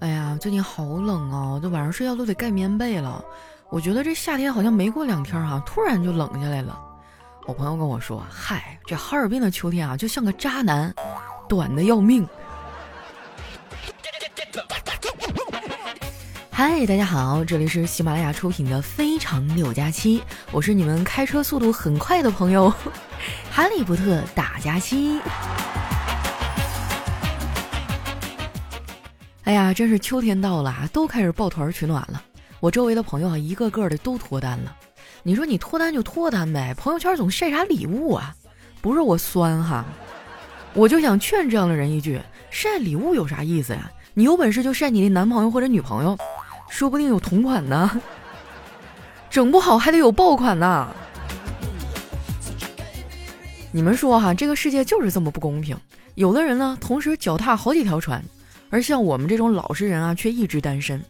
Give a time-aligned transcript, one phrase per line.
[0.00, 3.22] 哎呀，最近好冷啊，这晚上睡觉都得盖棉被了。
[3.68, 6.80] 我觉得这夏天好像没过两天哈，突然就冷下来了。
[7.46, 10.94] 我朋友跟我说：“嗨，这哈尔滨的秋天啊，就像个渣男，
[11.50, 12.26] 短的要命。”
[16.50, 20.18] 嗨，大家好，这里是喜马拉雅出品的《非常六加七》，
[20.50, 22.72] 我是你们开车速度很快的朋友，
[23.52, 25.20] 哈利波特大加七。
[29.50, 32.22] 哎呀，真是秋天到了，都开始抱团取暖了。
[32.60, 34.76] 我周围的朋友啊，一个个的都脱单了。
[35.24, 38.32] 你说你脱单就脱单呗，朋友圈总晒啥礼物啊？
[38.80, 39.84] 不是我酸哈，
[40.72, 43.90] 我就想劝这样的人一句：晒礼物有啥意思呀？
[44.14, 46.16] 你有本事就晒你的男朋友或者女朋友。
[46.68, 48.00] 说不定有同款呢，
[49.30, 50.94] 整不好还得有爆款呢。
[53.72, 55.76] 你们说哈，这个世界就是这么不公平。
[56.14, 58.24] 有的人呢，同时脚踏好几条船，
[58.70, 61.02] 而像我们这种老实人啊，却一直单身。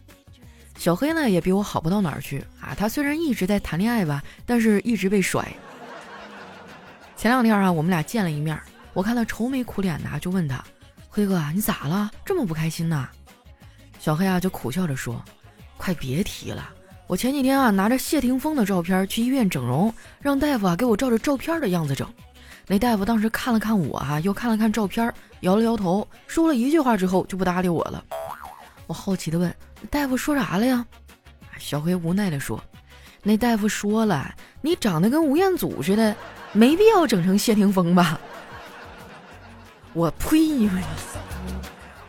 [0.77, 2.73] 小黑呢，也比我好不到哪儿去啊。
[2.75, 5.47] 他虽然一直在谈恋爱吧，但是一直被甩。
[7.15, 8.59] 前两天啊，我们俩见了一面，
[8.93, 10.63] 我看他愁眉苦脸的，就问他
[11.07, 12.09] ：“黑哥，你咋了？
[12.25, 13.07] 这么不开心呢？”
[13.99, 15.23] 小黑啊，就苦笑着说。
[15.77, 16.69] 快别提了！
[17.07, 22.07] 我前几天啊拿着谢霆锋的照片去医院整容，让大夫啊给我照着照片的样子整。
[22.71, 28.01] 那大夫当时看了看我哈，又看了看照片，摇了摇头，说了一句话之后就不搭理我了。
[28.87, 29.53] 我好奇的问
[29.89, 30.85] 大夫说啥了呀？
[31.57, 32.63] 小黑无奈的说
[33.23, 36.15] ：“那大夫说了，你长得跟吴彦祖似的，
[36.53, 38.17] 没必要整成谢霆锋吧？”
[39.91, 40.69] 我呸！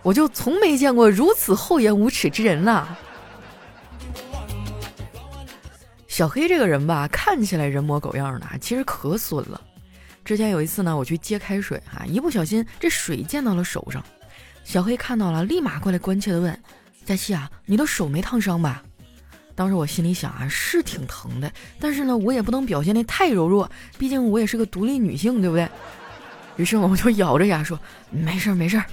[0.04, 2.86] 我就从没见过如此厚颜无耻之人呐！
[6.06, 9.60] 小黑这个人吧，看起来人模狗样的，其实可损了。
[10.24, 14.02] 之前有一次呢，我去接开水啊，一不小心这水溅到了手上。
[14.64, 16.56] 小黑看到了，立马过来关切的问
[17.04, 18.82] ：“佳琪啊，你的手没烫伤吧？”
[19.54, 25.68] 当时我心里想啊，是挺疼的，但是呢，我也不能表现的太柔弱，毕竟我也是个独立女性，对不对？
[26.56, 27.78] 于是我就咬着牙说
[28.10, 28.84] ：“没事儿，没事儿。”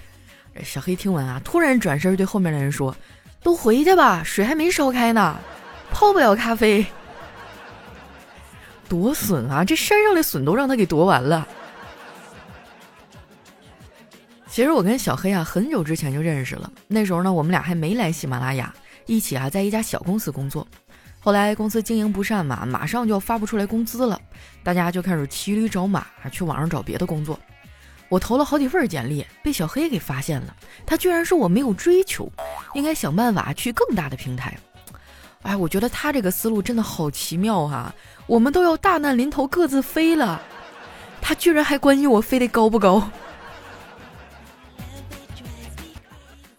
[0.63, 2.95] 小黑听完啊，突然转身对后面的人说
[3.43, 5.39] ：“都回去吧，水还没烧开呢，
[5.91, 6.85] 泡不了咖啡。”
[8.89, 9.63] 多损啊！
[9.63, 11.47] 这山上的笋都让他给夺完了。
[14.49, 18.73] 其实我跟小黑啊很久之前就认识了，那时候呢我们俩还没来喜马拉雅，
[19.05, 20.67] 一起啊在一家小公司工作。
[21.21, 24.19] 后来公司经营不善嘛，马上就要发不出来工资了，
[24.63, 27.39] 大家就开始骑驴找马，去网上找别的工作。
[28.09, 30.55] 我投了好几份简历，被小黑给发现了。
[30.83, 32.27] 他居然说我没有追求，
[32.73, 34.57] 应该想办法去更大的平台。
[35.43, 37.93] 哎，我觉得他这个思路真的好奇妙哈！
[38.29, 40.39] 我们都要大难临头各自飞了，
[41.19, 43.09] 他居然还关心我飞得高不高。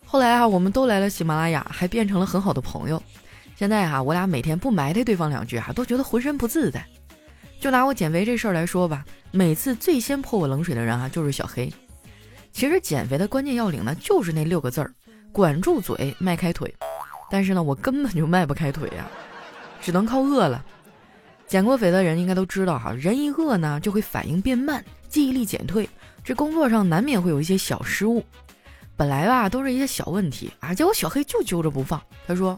[0.05, 3.01] 后来啊，我们都来了喜马拉雅，还变成了很好的朋友。
[3.55, 6.85] 现在啊，我俩每天不埋汰对方两句啊，都觉得浑身不自在。
[7.61, 11.73] 就拿我减肥这事儿来说吧，每次最先泼我冷水的人啊，就是小黑。
[12.51, 14.93] 其实减肥的关键要领呢，就是那六个字儿：
[15.31, 16.75] 管住嘴，迈开腿。
[17.31, 19.07] 但是呢，我根本就迈不开腿呀，
[19.81, 20.65] 只能靠饿了。
[21.51, 25.89] 减过肥的人应该都知道哈，人一饿呢，就会反应变慢，记忆力减退，
[26.23, 28.25] 这工作上难免会有一些小失误。
[28.97, 32.01] 本来吧，都是一些小问题啊，结果小黑就揪着不放。
[32.25, 32.57] 他说：“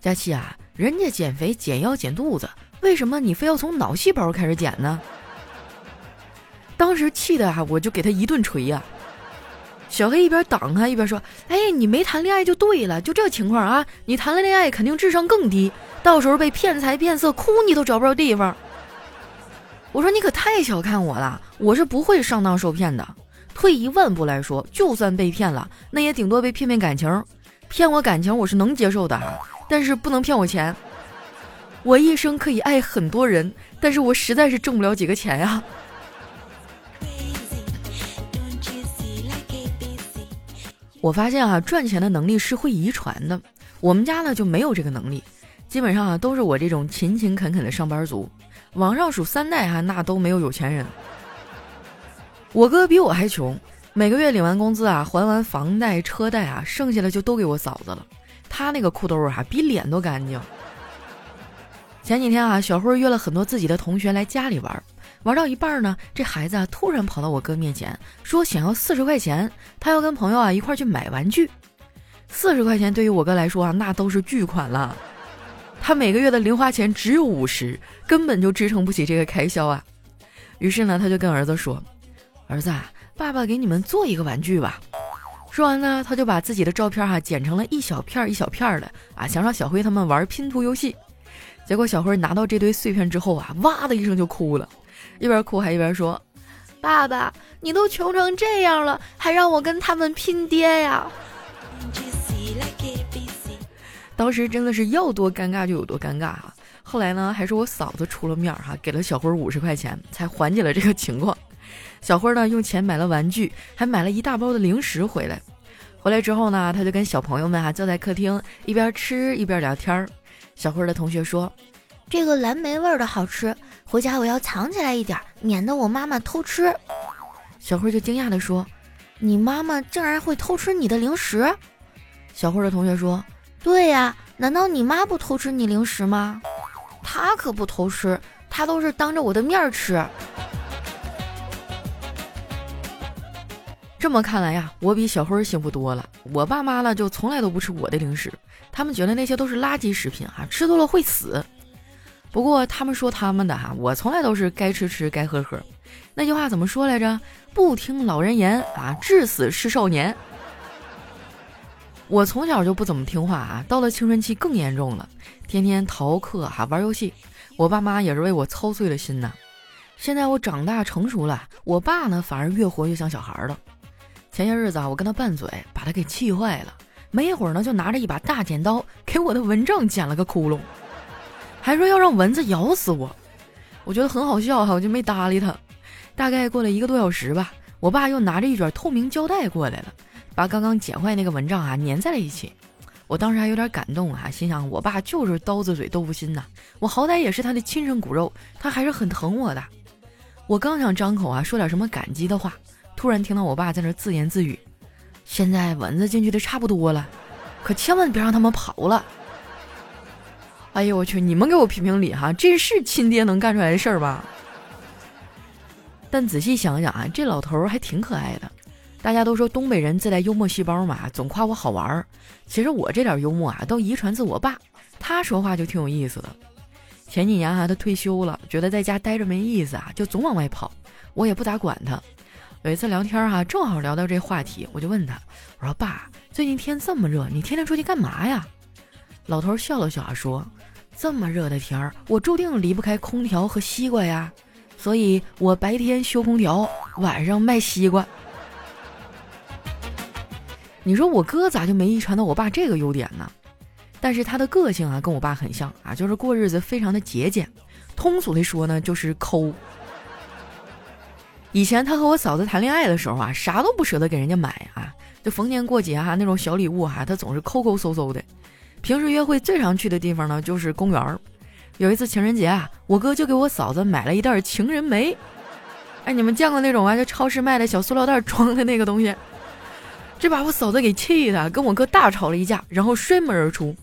[0.00, 2.48] 佳琪啊，人家减肥减腰减肚子，
[2.80, 4.98] 为什么你非要从脑细胞开始减呢？”
[6.78, 8.82] 当时气的啊，我就给他一顿锤呀。
[9.90, 13.84] 小黑一边挡他一边说：“哎，你没谈恋爱就对了，就这情况啊！
[14.06, 15.70] 你谈了恋爱肯定智商更低，
[16.02, 18.56] 到时候被骗财骗色，哭你都找不着地方。”
[19.92, 23.06] 我说：“你可太小看我了，我是不会上当受骗的。
[23.54, 27.24] 退一万步来说，就算被骗了，那也顶多被骗骗感情，
[27.68, 29.18] 骗我感情我是能接受的，
[29.68, 30.76] 但是不能骗我钱。
[31.82, 35.62] 我一生可以爱很多人，但是我实在是挣不了几个钱呀。”
[41.00, 43.40] 我发现啊，赚钱的能力是会遗传的。
[43.80, 45.22] 我们家呢就没有这个能力，
[45.68, 48.28] 基本上啊都是我这种勤勤恳恳的上班族。
[48.74, 50.84] 往上数三代哈，那都没有有钱人。
[52.52, 53.58] 我哥比我还穷，
[53.94, 58.06] 每个月领完工资啊，还完房贷车贷啊，剩下的就都给我嫂子了。
[58.48, 60.40] 他那个裤兜啊，比脸都干净。
[62.02, 64.82] 前几天啊，小辉约了很多自己的同学来家里玩。
[65.22, 71.50] 玩到一半呢，这孩子啊突然跑到我哥面前，说想要四十块钱，他要跟朋友啊一块去买玩具。
[72.28, 74.94] 四十块钱对于我哥来说啊，那都是巨款了。
[75.86, 77.78] 他每个月的零花钱只有五十，
[78.08, 79.84] 根本就支撑不起这个开销啊。
[80.58, 81.80] 于是呢，他就跟儿子说
[82.48, 84.80] ：“儿子，啊，爸爸给你们做一个玩具吧。”
[85.48, 90.92] 说完呢，他就把自己的照片哈剪成了一小片一小片的啊，想让小辉他们玩拼图游戏。
[91.68, 94.68] 结果小辉拿到这堆碎片之后啊，哇的一声就哭了，
[95.20, 96.20] 一边哭还一边说
[96.82, 101.06] ：“爸爸，你都穷成这样了，还让我跟他们拼爹呀！”
[104.16, 106.52] 当时真的是要多尴尬就有多尴尬哈。
[106.82, 111.36] 后来呢，还是我嫂子出了面儿哈，给了小辉五十块钱，才缓解了这个情况。
[112.00, 115.40] 小辉呢，用钱买了玩具，还买了一大包的零食回来。
[115.98, 120.08] 回来之后呢，他就跟小朋友们哈坐在客厅，一边吃一边聊天儿。
[120.54, 121.52] 小辉的同学说
[122.08, 123.54] ：“这个蓝莓味的好吃，
[123.84, 126.72] 回家我要藏起来一点，免得我妈妈偷吃。”
[127.58, 128.64] 小辉就惊讶地说
[129.18, 131.52] ：“你妈妈竟然会偷吃你的零食？”
[132.32, 133.22] 小辉的同学说
[133.66, 136.40] ：“对呀，难道你妈不偷吃你零食吗？”
[137.02, 138.16] 她可不偷吃，
[138.48, 140.00] 她都是当着我的面儿吃。
[143.98, 146.08] 这么看来呀，我比小辉幸福多了。
[146.32, 148.32] 我爸妈呢，就从来都不吃我的零食，
[148.70, 151.44] 他们觉得那些都是垃圾食品啊，吃多了会死。
[152.30, 155.60] 不过他们说他们的哈，我从来都是该吃吃，该喝喝。
[156.14, 157.18] 那句话怎么说来着？
[157.52, 160.14] 不听老人言啊，至死是少年。
[162.08, 165.08] 我从小就不怎么听话啊，到了青春期更严重了，
[165.48, 167.12] 天天逃课哈，玩游戏，
[167.56, 169.32] 我爸妈也是为我操碎了心呐。
[169.96, 173.58] 现在我长大成熟了，我爸呢反而越活越像小孩了。
[174.30, 176.72] 前些日子啊，我跟他拌嘴，把他给气坏了，
[177.10, 180.60] 没一会儿呢，就拿着一把大剪刀给我的蚊帐剪了个窟窿，
[181.60, 183.10] 还说要让蚊子咬死我。
[183.82, 185.56] 我觉得很好笑哈，我就没搭理他。
[186.14, 189.92] 大概过了一个多小时吧，我爸又拿着一卷透明胶带过来了。
[190.36, 192.52] 把刚刚剪坏那个蚊帐啊粘在了一起，
[193.06, 196.44] 我当时还有点感动啊，心想我爸就是刀子嘴豆腐心呐，
[196.78, 198.30] 我好歹也是他的亲生骨肉，
[198.60, 199.64] 他还是很疼我的。
[200.46, 202.52] 我刚想张口啊说点什么感激的话，
[202.94, 204.56] 突然听到我爸在那自言自语
[205.24, 207.08] ：“现在蚊子进去的差不多了，
[207.64, 209.04] 可千万别让他们跑了。”
[210.74, 214.22] 哎呦我去，你们给我评评理哈，这是亲爹能干出来的事儿吧？
[216.10, 218.52] 但仔细想想啊，这老头还挺可爱的。
[219.06, 222.04] 大家都说东北人自带幽默细胞嘛，总夸我好玩儿。
[222.44, 224.58] 其实我这点幽默啊，都遗传自我爸，
[224.98, 226.28] 他说话就挺有意思的。
[227.06, 230.72] 前几年啊，他退休了，觉得在家待着没意思啊，就总往外跑。
[231.14, 232.02] 我也不咋管他。
[232.62, 235.16] 有一次聊天哈，正好聊到这话题，我就问他，
[235.60, 238.44] 我说爸，最近天这么热，你天天出去干嘛呀？
[239.26, 240.44] 老头笑了笑啊，说，
[240.96, 244.32] 这么热的天儿，我注定离不开空调和西瓜呀，
[244.76, 248.04] 所以我白天修空调，晚上卖西瓜。
[250.86, 253.28] 你说我哥咋就没遗传到我爸这个优点呢？
[254.00, 257.50] 但是他的个性啊，跟我爸很像啊，就是过日子非常的节俭。
[257.96, 259.52] 通俗的说呢，就是抠。
[261.50, 264.94] 以前他和我嫂子谈恋爱的时候啊，啥都不舍得给人家买啊，
[265.24, 268.22] 就逢年过节哈那种小礼物哈，他总是抠抠搜搜的。
[268.80, 271.18] 平时约会最常去的地方呢，就是公园。
[271.78, 275.16] 有一次情人节啊，我哥就给我嫂子买了一袋情人梅。
[276.04, 279.12] 哎，你们见过那种啊，就超市卖的小塑料袋装的那个东西？
[280.18, 283.76] 这把我嫂子给气的，跟我哥大吵了一架，然后摔门而出。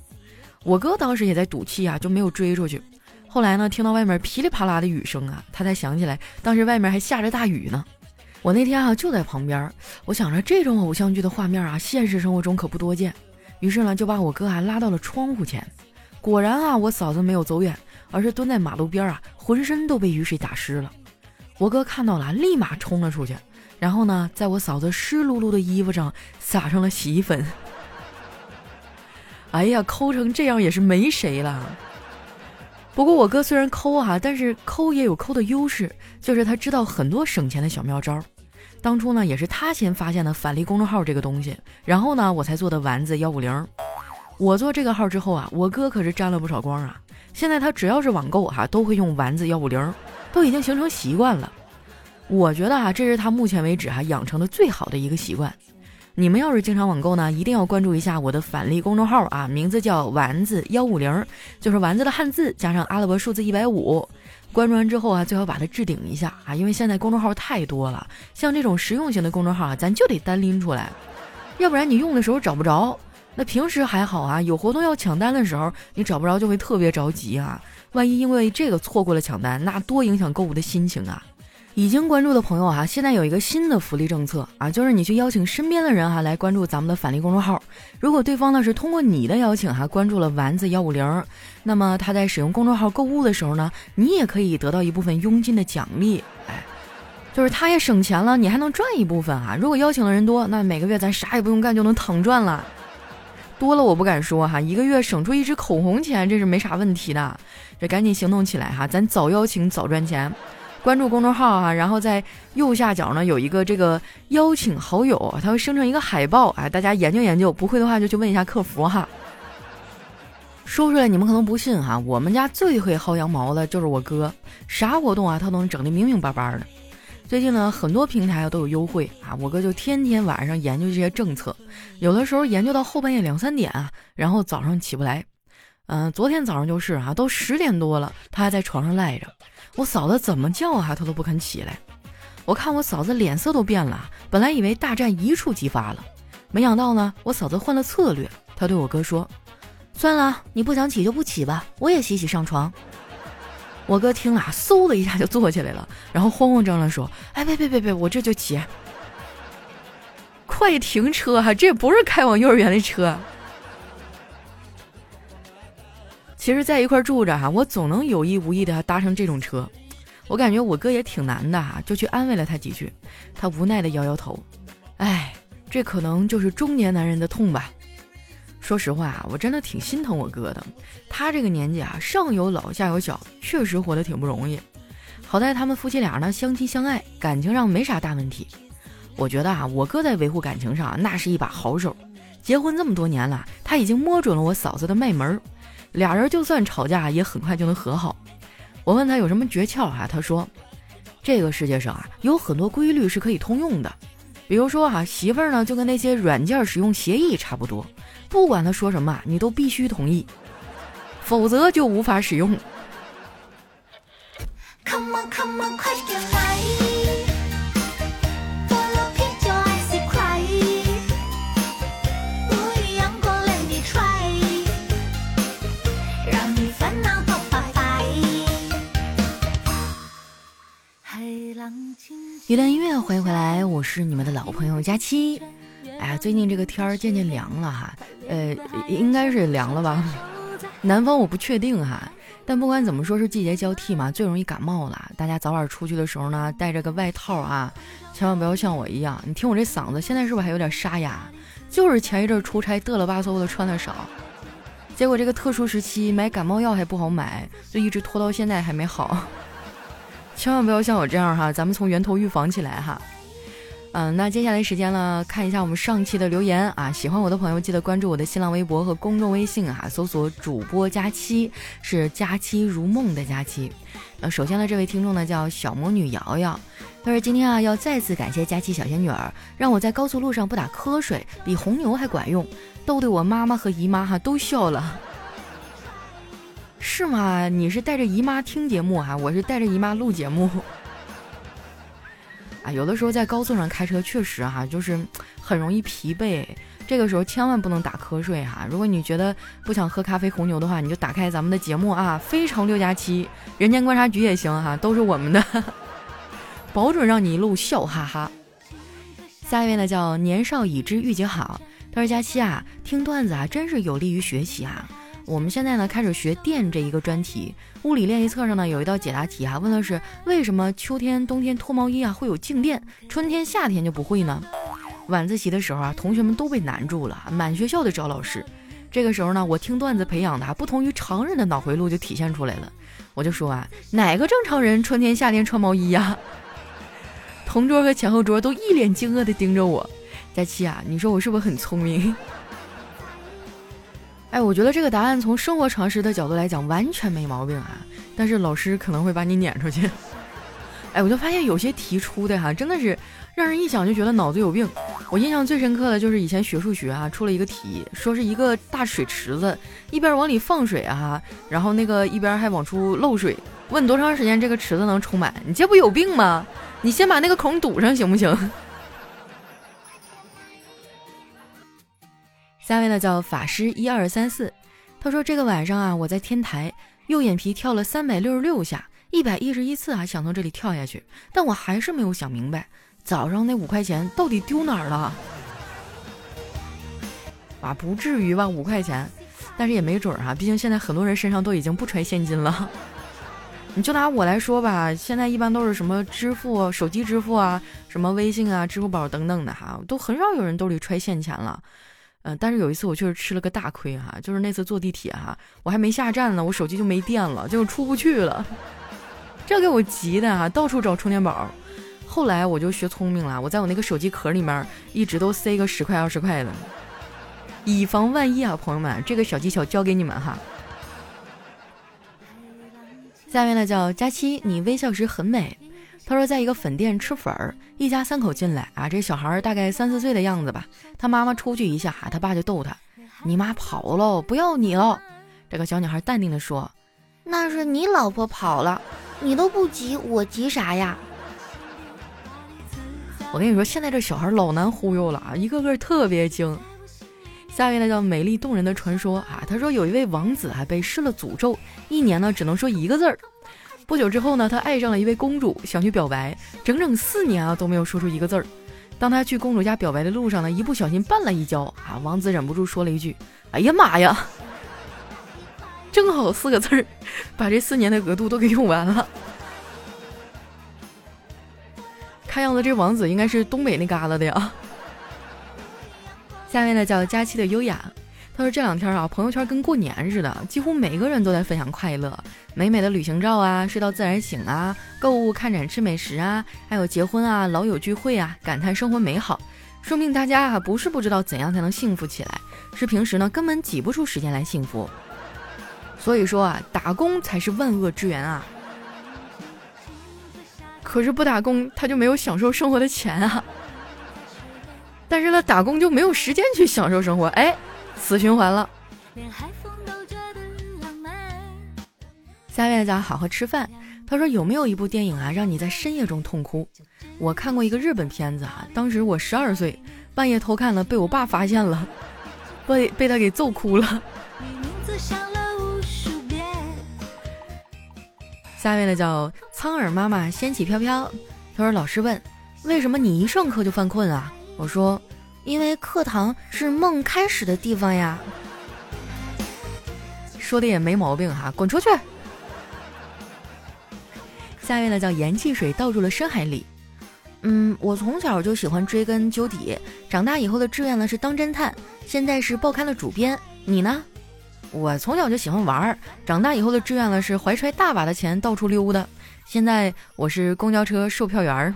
[0.64, 2.82] 我哥当时也在赌气啊，就没有追出去。
[3.28, 7.84] 后来呢，听到外面噼里啪啦的雨声啊，他才想起来当时外面还下着大雨呢。
[8.42, 9.72] 我那天啊就在旁边，
[10.06, 13.14] 我想着这种偶像剧的画面啊，现实生活中可不多见。
[13.60, 15.66] 于是呢，就把我哥啊拉到了窗户前。
[16.20, 17.78] 果然啊，我嫂子没有走远，
[18.12, 20.92] 而是蹲在马路边啊，浑身都被雨水打湿了。
[21.58, 23.36] 我哥看到了，立马冲了出去。
[23.84, 27.46] 然后呢，在我嫂子湿漉漉的衣服上撒上了洗衣粉。
[29.52, 31.70] 哎呀，抠成这样也是没谁了。
[32.96, 38.24] 不过我哥虽然抠哈，但是抠也有抠的优势，就是他知道很多省钱的小妙招。
[38.82, 43.68] 当初呢，也是他先发现的返利公众号这个东西，然后呢，我才做的丸子幺五零。
[44.38, 46.98] 我做这个号之后啊，我哥可是沾了不少光啊。
[47.34, 49.94] 现在他只要是网购哈，都会用丸子幺五零，
[50.32, 51.52] 都已经形成习惯了。
[52.28, 55.54] 我觉得啊，这是他目前为止哈养成的最好的一个习惯。
[56.16, 61.26] 你们要是经常网购呢，一定要关注一下我的返利公众号啊，名字叫丸子幺五零，
[61.60, 64.08] 就是丸子的汉字加上阿拉伯数字一百五。
[64.52, 70.92] 关注完之后啊，最好把它置顶一下啊，因为现在公众号太多了，像这种实用型的公众号啊，咱就得单拎出来，
[71.58, 72.98] 要不然你用的时候找不着。
[73.36, 77.60] 那平时还好啊，有活动要抢单的时候，你找不着就会特别着急啊。
[77.94, 81.24] 万一因为这个错过了抢单，那多影响购物的心情啊。
[81.76, 87.60] 已经关注的朋友哈，现在有一个新的福利政策啊，就是你去邀请身边的人哈来关注咱们的返利公众号。
[88.00, 91.24] 如果对方呢是通过你的邀请哈关注了丸子幺五零，
[91.64, 96.24] 那么他在使用公众号购物的时候呢，你也可以得到一部分佣金的奖励。
[96.48, 96.64] 哎，
[97.34, 99.58] 就是他也省钱了，你还能赚一部分啊。
[99.60, 102.64] 如果邀请的人多，那每个月咱啥也不用干就能躺赚了。
[103.58, 107.36] 多了我不敢说哈，一个月省出一支口红钱，这是没啥问题的。
[107.82, 110.32] 这赶紧行动起来哈，咱早邀请早赚钱。
[110.84, 112.22] 关注公众号哈，然后在
[112.56, 114.00] 右下角呢有一个这个
[114.30, 119.08] 邀请好友，它会生成一个海报，哎，大家研究研究，不会的话就去问一下客服哈。
[120.66, 124.30] 说出来你们可能不信哈，我们家最会薅羊毛的就是我哥，
[124.68, 126.62] 啥活动啊他都能整得明明白白的。
[127.30, 131.56] 最近呢很多平台都有优惠啊，我哥就天天晚上研究这些政策，
[132.00, 135.24] 有的时候研究到后半夜两三点啊，然后早上起不来。
[135.88, 139.28] 嗯，昨天早上就是啊，都十点多了，他还在床上赖着。
[139.76, 141.78] 我嫂子怎么叫啊，他都不肯起来。
[142.46, 146.04] 我看我嫂子脸色都变了，本来以为大战一触即发了，
[146.52, 148.30] 没想到呢，我嫂子换了策略。
[148.56, 149.30] 她对我哥说
[149.94, 152.72] ：“算了，你不想起就不起吧，我也洗洗上床。”
[153.86, 158.62] 我哥听了，嗖的一下就坐起来了，然后慌慌张张说：“哎，别别别别，我这就起。”
[160.48, 163.18] 快停车哈，这不是开往幼儿园的车。
[166.44, 169.66] 其实，在一块住着哈，我总能有意无意的搭上这种车。
[170.28, 172.92] 我感觉我哥也挺难的哈，就去安慰了他几句。
[173.34, 174.38] 他无奈的摇摇头，
[174.98, 175.34] 哎，
[175.70, 177.72] 这可能就是中年男人的痛吧。
[178.60, 180.62] 说实话啊，我真的挺心疼我哥的。
[181.08, 184.60] 他这个年纪啊，上有老下有小，确实活得挺不容易。
[185.26, 188.46] 好在他们夫妻俩呢相亲相爱，感情上没啥大问题。
[189.16, 191.96] 我觉得啊，我哥在维护感情上那是一把好手。
[192.42, 195.42] 结婚这么多年了，他已经摸准了我嫂子的脉门儿。
[195.94, 198.16] 俩人就算吵架，也很快就能和好。
[198.84, 200.06] 我问他有什么诀窍啊？
[200.12, 200.48] 他说
[201.24, 203.96] ：“这个世界上啊，有很多规律是可以通用的。
[204.48, 207.86] 比如说啊，媳妇儿呢就跟那些软件使用协议差不多，
[208.28, 210.28] 不管他说什么，你都必须同意，
[211.22, 212.58] 否则就无法使用。”
[214.86, 215.78] Come come on, on,
[232.48, 235.42] 一段音乐，欢迎回来，我是你们的老朋友佳期。
[236.00, 237.94] 哎呀，最近这个天儿渐渐凉了哈，
[238.28, 238.56] 呃，
[238.90, 240.04] 应该是凉了吧？
[240.82, 242.12] 南方我不确定哈，
[242.46, 245.12] 但不管怎么说，是季节交替嘛，最容易感冒了。
[245.16, 247.74] 大家早晚出去的时候呢，带着个外套啊，
[248.14, 249.22] 千万不要像我一样。
[249.26, 251.22] 你听我这嗓子，现在是不是还有点沙哑？
[251.70, 254.08] 就是前一阵出差嘚了吧嗖的穿的少，
[254.98, 259.26] 结果这个特殊时期买感冒药还不好买，就一直拖到现在还没好。
[260.36, 263.02] 千万不要像我这样哈，咱们从源头预防起来哈。
[263.94, 266.92] 嗯，那接下来时间呢，看一下我们上期的留言啊。
[266.92, 271.52] 喜欢我的朋友，记得关注我的新浪微博和公众微信啊，搜索主播佳期，
[271.84, 273.72] 是佳期如梦的佳期。
[274.20, 276.60] 那首先呢，这位听众呢叫小魔女瑶瑶，
[277.04, 282.44] 他说今天啊要再次感谢佳期小仙女儿，让我在高速路上不打瞌睡，比红牛还管用，
[282.88, 285.00] 逗得我妈妈和姨妈哈都笑了。
[286.86, 287.48] 是吗？
[287.48, 290.50] 你是带着姨妈听节目哈，我是带着姨妈录节目。
[292.62, 295.00] 啊，有的时候在高速上开车确实哈，就是
[295.42, 296.46] 很容易疲惫。
[296.86, 298.68] 这个时候千万不能打瞌睡哈。
[298.70, 305.42] 如果你觉得不想喝咖啡红牛的话，你就打开咱们的节目啊，非常六加七，人间观察局也行哈，都是我们的，
[306.74, 308.30] 保准让你一路笑哈哈。
[309.48, 311.62] 下一位呢叫年少已知御姐好，
[311.94, 314.86] 他说佳期啊，听段子啊，真是有利于学习啊。
[315.26, 324.42] 我们现在呢开始学电这一个专题，物理练习册上呢有一道解答题啊，问的是为什么秋天、冬天脱毛衣啊会有静电，春天、夏天就不会呢？
[325.08, 328.46] 晚自习的时候啊，同学们都被难住了，满学校的找老师。
[328.92, 332.72] 这个时候呢，我听段子培养的啊不同于常人的脑回路就体现出来了。
[333.14, 336.18] 我就说啊，哪个正常人春天、夏天穿毛衣呀？
[337.48, 339.90] 同桌和前后桌都一脸惊愕地盯着我。
[340.34, 342.16] 佳期啊，你说我是不是很聪明？
[344.34, 347.78] 哎，我觉得这个答案从生活常识的角度来讲完全没毛病啊，
[348.16, 349.88] 但是老师可能会把你撵出去。
[350.92, 352.98] 哎，我就发现有些题出的哈，真的是
[353.36, 354.68] 让人一想就觉得脑子有病。
[355.12, 359.56] 我印象最深刻的就是以前学数学啊，出了一个题，说是一个大水池子，
[359.92, 363.38] 一边往里放水啊，然后那个一边还往出漏水，
[363.70, 365.32] 问多长时间这个池子能充满？
[365.46, 366.44] 你这不有病吗？
[366.82, 368.36] 你先把那个孔堵上行不行？
[372.66, 374.54] 下位呢叫法师一二三四，
[375.02, 376.74] 他说这个晚上啊，我在天台
[377.08, 381.04] 右眼皮跳了三百六十六下，一百一十一次啊，想从这里跳下去，
[381.34, 382.66] 但我还是没有想明白，
[383.04, 385.14] 早上那五块钱到底丢哪儿了？
[387.60, 389.10] 啊，不至于吧，五块钱，
[389.58, 392.70] 但是也没准儿啊，毕竟现在很多人身上都已经不揣现金了。
[393.76, 401.62] 你就拿我来说吧，现在一般都是什么支付、手机支付啊，什么微信啊、支付宝等等的哈，都很少有人兜里揣现钱了。
[402.24, 408.46] 嗯，但是有一次我确实吃了个大亏哈，就是那次坐地铁哈，我还没下站呢，我手机就没电了，就出不去了，
[409.46, 411.50] 这给我急的哈，到处找充电宝。
[412.08, 416.52] 后来我就学聪明了，我在我那个手机壳里面一直都塞个十块二十块的，
[417.66, 420.38] 以防万一啊，朋友们，这个小技巧教给你们哈。
[423.28, 425.58] 下面呢叫佳期，你微笑时很美。
[426.06, 430.66] 他说，在一个粉店吃粉儿，一家三口进来啊，这小孩大概三四岁的样子吧。
[430.98, 432.76] 他妈妈出去一下，他爸就逗他
[433.24, 435.02] ：“你妈跑了，不要你了。”
[435.50, 436.70] 这个小女孩淡定的说
[437.24, 438.82] ：“那是你老婆跑了，
[439.22, 440.98] 你都不急，我急啥呀？”
[443.32, 446.58] 我跟你说，现在这小孩老难忽悠了啊，一个个特别精。
[447.50, 451.58] 下面呢叫美丽动人的传说啊，他说有一位王子还被施了诅咒，
[451.88, 453.18] 一年呢只能说一个字儿。
[453.86, 458.46] 不久之后呢，他爱上了一位公主，想去表白，整整四年啊都没有说出一个字儿。
[458.98, 463.16] 当他去公主家表白的路上呢，一不小心绊了一跤啊，王子忍不住说了一句
[463.52, 464.18] ：“哎呀妈呀！”
[465.92, 466.86] 正好四个字儿，
[467.36, 469.08] 把这四年的额度都给用完了。
[472.26, 474.52] 看样子这王子应该是东北那旮旯的呀。
[476.50, 477.92] 下面呢叫佳期的优雅，
[478.36, 482.18] 他说这两天啊朋友圈跟过年似的，几乎每个人都在分享快乐，
[482.56, 489.40] 美美的旅行照啊，睡到自然醒啊，购物看展吃美食啊，还有结婚啊，老友聚会啊，感叹生活美好，
[489.84, 492.42] 说明大家啊不是不知道怎样才能幸福起来，
[492.76, 494.90] 是平时呢根本挤不出时间来幸福。
[496.00, 498.44] 所以说啊，打工才是万恶之源啊。
[500.82, 503.44] 可是不打工他就没有享受生活的钱啊。
[505.08, 507.56] 但是呢，打工就没有时间去享受生活，哎，
[507.96, 508.70] 死循环了。
[512.48, 513.70] 下面叫好好吃饭。
[514.06, 516.68] 他说有没有一部电影啊，让你在深夜中痛哭？
[517.18, 519.82] 我看过一个日本片子啊，当时我十二岁，
[520.14, 521.88] 半夜偷看了，被我爸发现了，
[522.68, 524.04] 被被他给揍哭了。
[528.58, 531.10] 下面的叫苍耳妈妈仙气飘飘。
[531.56, 532.22] 他说老师问，
[532.66, 534.32] 为什么你一上课就犯困啊？
[534.58, 535.02] 我说，
[535.44, 538.18] 因为课堂是梦开始的地方呀。
[540.40, 541.90] 说的也没毛病哈，滚出去。
[544.62, 546.66] 下一位呢叫盐汽水倒入了深海里。
[547.42, 549.78] 嗯，我从小就喜欢追根究底，
[550.10, 551.76] 长大以后的志愿呢是当侦探，
[552.06, 553.38] 现在是报刊的主编。
[553.66, 554.02] 你呢？
[554.72, 559.06] 我从小就喜欢玩儿，长大以后的志愿呢是怀揣大把的钱到处溜达，
[559.46, 561.76] 现在我是公交车售票员儿。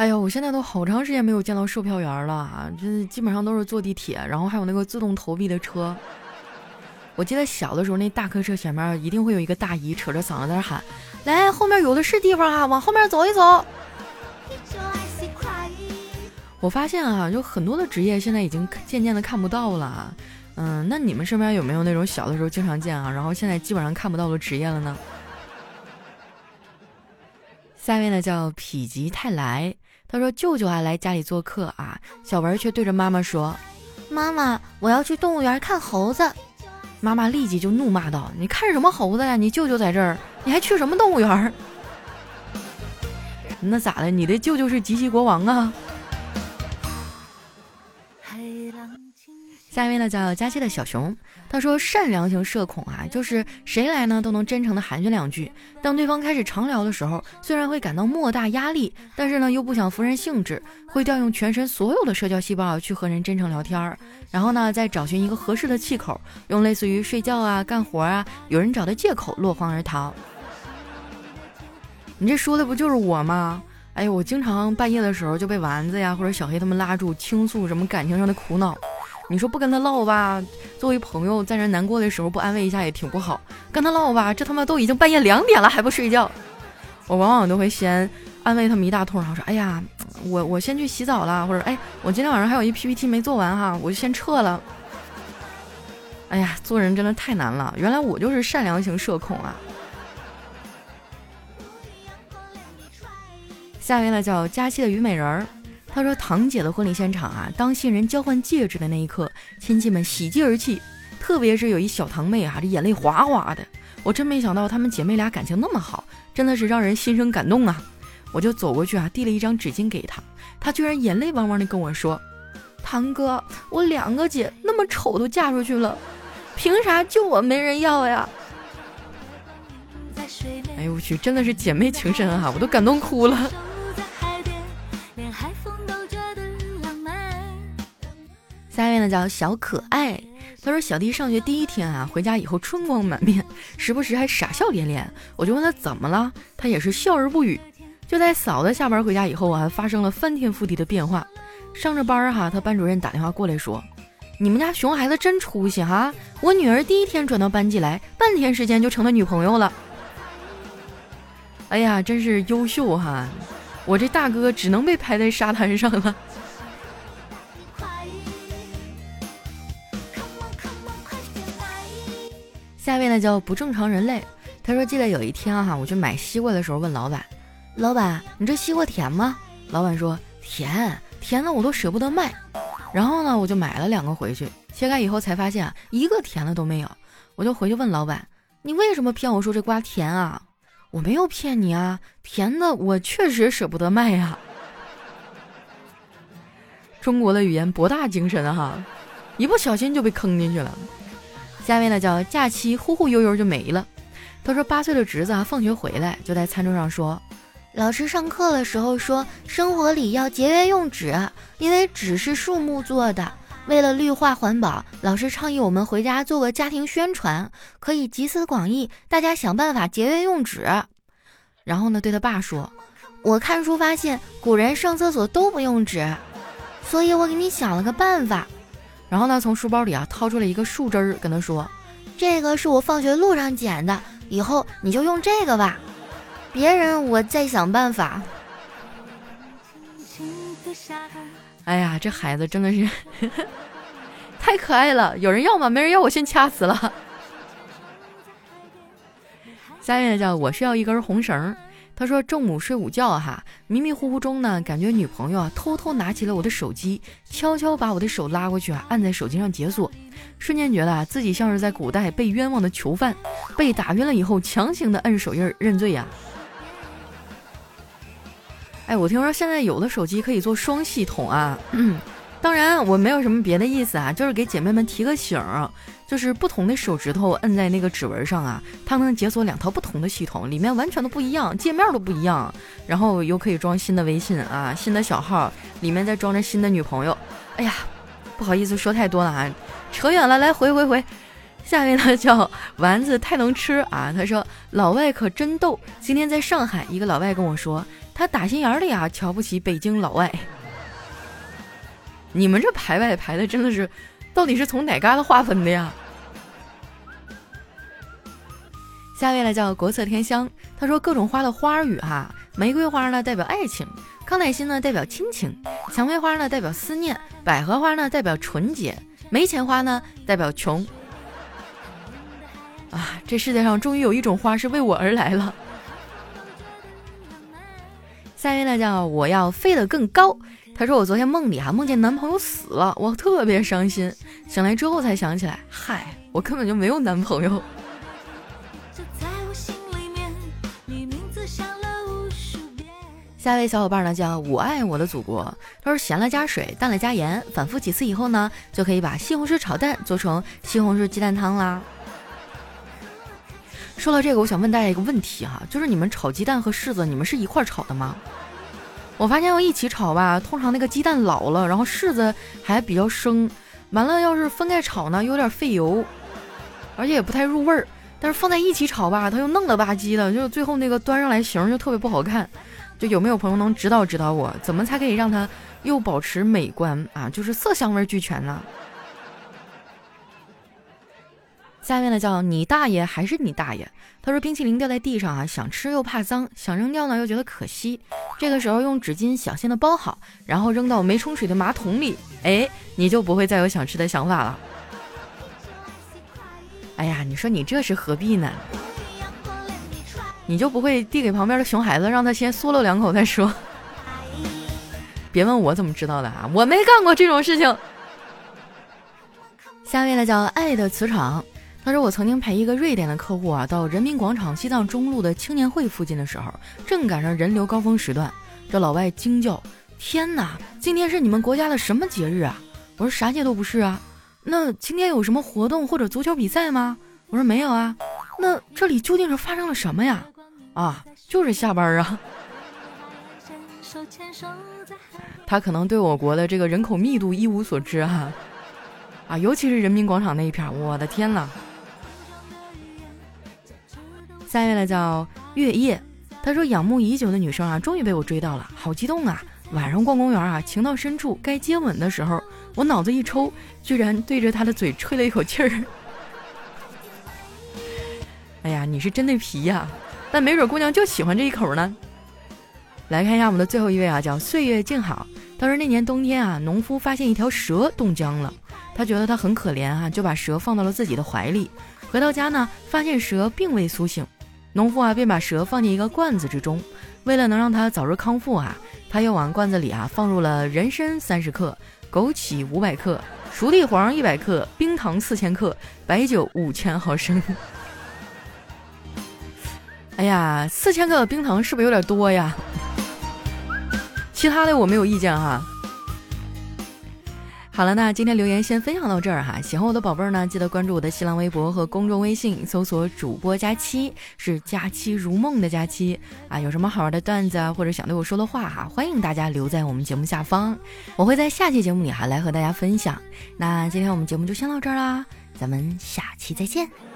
[0.00, 2.70] 哎呦，我现在都好长时间没有见到售票员了啊！
[2.80, 5.94] 这基本上都是坐地铁，然后还有那个自动投币的车。
[7.16, 10.82] 我记得小的时候，那大客车前面一定会有一个大姨扯着嗓子在那喊
[11.24, 13.62] ：“来，后面有的是地方啊，往后面走一走。”
[16.60, 20.14] 我发现啊，有很多的职业现在已经渐渐的看不到了。
[20.54, 24.96] 嗯，那你们身边有没有那种小的时候经常见啊，然后现在基本上看不到的职业了呢？
[27.82, 29.74] 下面呢叫否极泰来。
[30.06, 33.56] 他说：“舅舅啊来家里做客啊，小文却对着妈妈说
[34.10, 36.30] ：‘妈妈，我要去动物园看猴子。’
[37.00, 39.36] 妈妈立即就怒骂道：‘你看什么猴子呀？
[39.36, 41.52] 你舅舅在这儿，你还去什么动物园？
[43.60, 44.10] 那咋的？
[44.10, 45.72] 你的舅舅是吉吉国王啊？’
[49.70, 51.16] 下面呢叫佳期的小熊，
[51.48, 55.50] 他说：善良型社恐啊，就是谁来呢都能真诚的寒暄两句。
[55.80, 63.96] 当对方开始长聊的时候，虽然会感到莫大压力，但是呢又不想服人性致，会调用全身所有的社交细胞去和人真诚聊天儿。
[64.32, 70.12] 然后呢再找寻一个合适的气口，用类似于睡觉啊、干活啊、有人找的借口落荒而逃。
[72.18, 73.62] 你这说的不就是我吗？
[73.94, 78.76] 哎呦，我经常半夜的时候就被丸子呀或者小黑他们拉住倾诉什么感情上的苦恼。
[79.30, 80.42] 你说不跟他唠吧，
[80.76, 83.40] 作为朋友在人难过的时候不安慰一下也挺不好。
[83.70, 86.28] 跟他唠吧，这他妈都已经半夜两点了还不睡觉。
[87.06, 88.10] 我往往都会先
[88.42, 89.80] 安慰他们一大通，然后说：“哎呀，
[90.24, 94.60] 我我先去洗澡了，或者哎，我今天晚上还有一 PPT 没做完哈，我就先撤了。”
[96.28, 99.54] 哎呀，做人真的太难了，原来我就是善良型社恐啊。
[103.80, 105.46] 下面呢叫佳期的虞美人儿。
[105.92, 110.80] 他说：“堂姐的婚礼现场啊，当新人交换戒指的那一刻，亲戚们喜极而泣，
[111.18, 113.66] 特别是有一小堂妹啊，这眼泪哗哗的。
[114.02, 117.82] 我真没想到她们姐妹俩感情那么好，真的是让人心生感动啊！
[118.32, 120.22] 我就走过去啊，递了一张纸巾给她，
[120.60, 122.20] 她居然眼泪汪汪的跟我说
[122.82, 125.98] ：‘堂哥，我两个姐那么丑都嫁出去了，
[126.56, 128.28] 凭啥就我没人要呀？’
[130.76, 133.50] 哎呦我去，真的是姐妹情深啊，我都感动哭了。
[138.70, 140.18] 下一位呢叫小可爱，
[140.62, 143.44] 他说小弟上学第一天啊，回家以后春光满面，
[143.76, 145.12] 时不时还傻笑连连。
[145.34, 147.60] 我就问他怎么了，他也是笑而不语。
[148.06, 151.26] 就在嫂子下班回家以后啊，发生了翻天覆地的变化。
[151.74, 153.82] 上着班哈，他班主任打电话过来说
[154.38, 159.72] ：“你们家熊孩子真出息哈，我女儿第一天转到班级来，半天时间就成了女朋友了。”
[161.70, 163.28] 哎呀，真是优秀哈！
[163.84, 166.14] 我这大哥只能被拍在沙滩上了。
[172.90, 174.20] 下一位呢叫不正常人类，
[174.64, 177.24] 他说记得有一天哈，我去买西瓜的时候问老板
[177.76, 179.38] ：“老板，你这西瓜甜吗？”
[179.70, 182.34] 老板说：“甜，甜的我都舍不得卖。”
[182.92, 186.90] 然后呢，我就买了两个回去，切开以后才发现，一个甜的都没有。
[187.36, 188.26] 我就回去问老板
[188.60, 190.42] ：“你为什么骗我说这瓜甜啊？”
[190.90, 194.36] 我没有骗你啊，甜的我确实舍不得卖呀。
[197.00, 198.82] 中国的语言博大精深哈，
[199.36, 200.76] 一不小心就被坑进去了。
[201.70, 203.86] 下面呢叫假期忽忽悠悠就没了。
[204.42, 207.22] 他说八岁的侄子啊，放学回来就在餐桌上说，
[207.74, 211.14] 老师上课的时候说生活里要节约用纸，
[211.58, 213.30] 因为纸是树木做的。
[213.68, 220.66] 为了绿化环保，老师倡议我们回家做个家庭宣传，可以集思广益，大家想办法节约用纸。
[221.62, 222.72] 然后呢，对他爸说
[223.22, 226.16] ：“我看书发现古人上厕所都不用纸，
[226.84, 228.48] 所以我给你想了个办法。”
[229.10, 231.68] 然后呢，从书包里啊掏出了一个树枝儿，跟他说
[232.16, 235.76] ：“这个是我放学路上捡的，以后你就用这个吧，
[236.52, 238.22] 别人我再想办法。”
[241.64, 242.88] 哎呀，这孩子真的是
[244.40, 245.18] 太可爱了！
[245.18, 245.68] 有人要吗？
[245.68, 246.92] 没人要，我先掐死了。
[249.80, 251.54] 下面叫我是要一根红绳。
[252.00, 259.92] 他说中午睡午觉哈，迷迷糊糊中呢，感觉女朋友啊偷偷拿起了我的手机，悄悄把我的手拉过去啊，按在手机上解锁，
[260.38, 263.14] 瞬间觉得啊自己像是在古代被冤枉的囚犯，
[263.54, 266.06] 被打晕了以后强行的摁手印认罪呀。
[268.86, 271.58] 哎，我听说现在有的手机可以做双系统啊，
[272.42, 275.70] 当然我没有什么别的意思啊，就是给姐妹们提个醒儿，
[276.06, 282.52] 就是不同的手指头摁在那个指纹上啊，它能解锁两套不同的系统，里面完全都不一样，界面都不一样，
[282.86, 287.16] 然后又可以装新的微信啊，新的小号，里面再装着新的女朋友。
[287.56, 287.74] 哎呀，
[288.38, 289.54] 不好意思说太多了啊，
[289.92, 291.04] 扯远了，来回回回，
[291.62, 297.84] 下面呢叫丸子太能吃啊，他说老外可真逗，今天在上海，一个老外跟我说。
[298.14, 300.30] 他打心眼里啊，瞧不起北京老外。
[302.32, 303.88] 你们这排外排的真的是，
[304.32, 305.92] 到底是从哪嘎达划分的呀？
[309.18, 313.86] 下面呢叫国色天香，他说各种花的花语哈，玫瑰花呢代表爱情，
[314.24, 315.54] 康乃馨呢代表亲情，
[315.92, 318.96] 蔷薇花呢代表思念，百合花呢代表纯洁，
[319.28, 320.86] 没钱花呢代表穷。
[322.90, 325.54] 啊，这世界上终于有一种花是为我而来了。
[328.40, 330.34] 下一位呢叫我要飞得更高。
[330.74, 334.10] 他说我昨天梦里啊梦见男朋友死了，我特别伤心。
[334.48, 337.62] 醒来之后才想起来，嗨，我根本就没有男朋友。
[343.36, 345.54] 下一位小伙伴呢叫我爱我的祖国。
[345.82, 351.82] 他说咸了加水，淡了加盐，反复几次以后呢，就可以把西红柿炒蛋做成西红柿鸡蛋汤啦。
[354.00, 358.16] 说到这个，我想问大家一个问题哈，就是你们炒鸡蛋和柿子，你们是一块炒的吗？
[359.18, 362.34] 我发现要一起炒吧，通常那个鸡蛋老了，然后柿子
[362.64, 363.50] 还比较生，
[363.90, 366.02] 完了要是分开炒呢，有点费油，
[366.96, 367.86] 而且也不太入味儿。
[368.18, 372.48] 但是放在一起炒吧，它又嫩了吧唧的，就最后那个端上来形就特别不好看。
[372.98, 375.48] 就有没有朋友能指导指导我，怎么才可以让它
[375.82, 377.28] 又保持美观啊？
[377.28, 378.62] 就是色香味俱全呢？
[381.82, 383.90] 下面呢叫你大爷还是你大爷？
[384.22, 387.98] 他说冰淇淋掉在地上啊，想吃又怕脏，想扔掉呢又觉得可惜。
[388.38, 394.58] 这个时候用纸巾小心的包好，然后扔到没冲水的马桶里，哎，你就不会再有想吃的想法了。
[396.96, 398.52] 哎呀，你说你这是何必呢？
[400.46, 403.52] 你就不会递给旁边的熊孩子，让他先嗦了两口再说？
[405.32, 407.74] 别问我怎么知道的啊，我没干过这种事情。
[409.84, 411.42] 下面呢叫爱的磁场。
[411.82, 416.52] 他说：“我曾经陪一个瑞典的客户啊，到人民广场西藏中路的青年会附近的时候，
[416.86, 418.32] 正赶上人流高峰时段。
[418.70, 419.62] 这老外惊叫
[419.98, 422.60] ：‘天哪，今天是你们国家的什么节日啊？’
[422.98, 423.98] 我说：‘啥节都不是啊。’
[424.44, 426.98] 那今天有什么活动或者足球比赛吗？
[427.28, 427.96] 我说：‘没有啊。’
[428.38, 430.22] 那这里究竟是发生了什么呀？
[430.74, 432.18] 啊，就是下班啊。
[435.46, 438.32] 他可能对我国的这个人口密度一无所知哈，
[439.28, 441.48] 啊，尤其是人民广场那一片，我的天呐！
[444.50, 446.02] 下一位呢叫月夜，
[446.42, 449.40] 他说仰慕已久的女生啊，终于被我追到了，好激动啊！
[449.70, 452.42] 晚上逛公园啊，情到深处该接吻的时候，
[452.74, 455.70] 我脑子一抽，居然对着她的嘴吹了一口气儿。
[458.62, 459.86] 哎呀，你是真的皮呀！
[460.32, 461.96] 但没准姑娘就喜欢这一口呢。
[463.10, 465.24] 来看一下我们的最后一位啊，叫岁月静好。
[465.60, 468.52] 他说那年冬天啊，农夫发现一条蛇冻僵了，
[468.96, 471.70] 他觉得它很可怜啊，就把蛇放到了自己的怀里。
[472.10, 474.26] 回到家呢，发现蛇并未苏醒，
[474.72, 476.80] 农夫啊便把蛇放进一个罐子之中。
[477.24, 478.74] 为了能让它早日康复啊，
[479.10, 481.76] 他又往罐子里啊放入了人参三十克、
[482.10, 483.20] 枸杞五百克、
[483.52, 487.42] 熟地黄一百克、冰糖四千克、白酒五千毫升。
[490.16, 492.54] 哎呀，四千克的冰糖是不是有点多呀？
[494.32, 495.60] 其他的我没有意见哈。
[497.80, 499.58] 好了，那今天留言先分享到这儿哈。
[499.62, 506.60] 喜欢我的宝贝儿呢，记得关注我的新浪微博和公众微信，搜索“主播佳期”，是“佳期如梦”的佳期啊。
[506.60, 510.78] 有什么好玩的段子啊，或者想对我说的话哈，欢迎大家留在我们节目下方，
[511.16, 513.18] 我会在下期节目里哈来和大家分享。
[513.56, 515.24] 那今天我们节目就先到这儿啦，
[515.58, 517.09] 咱们下期再见。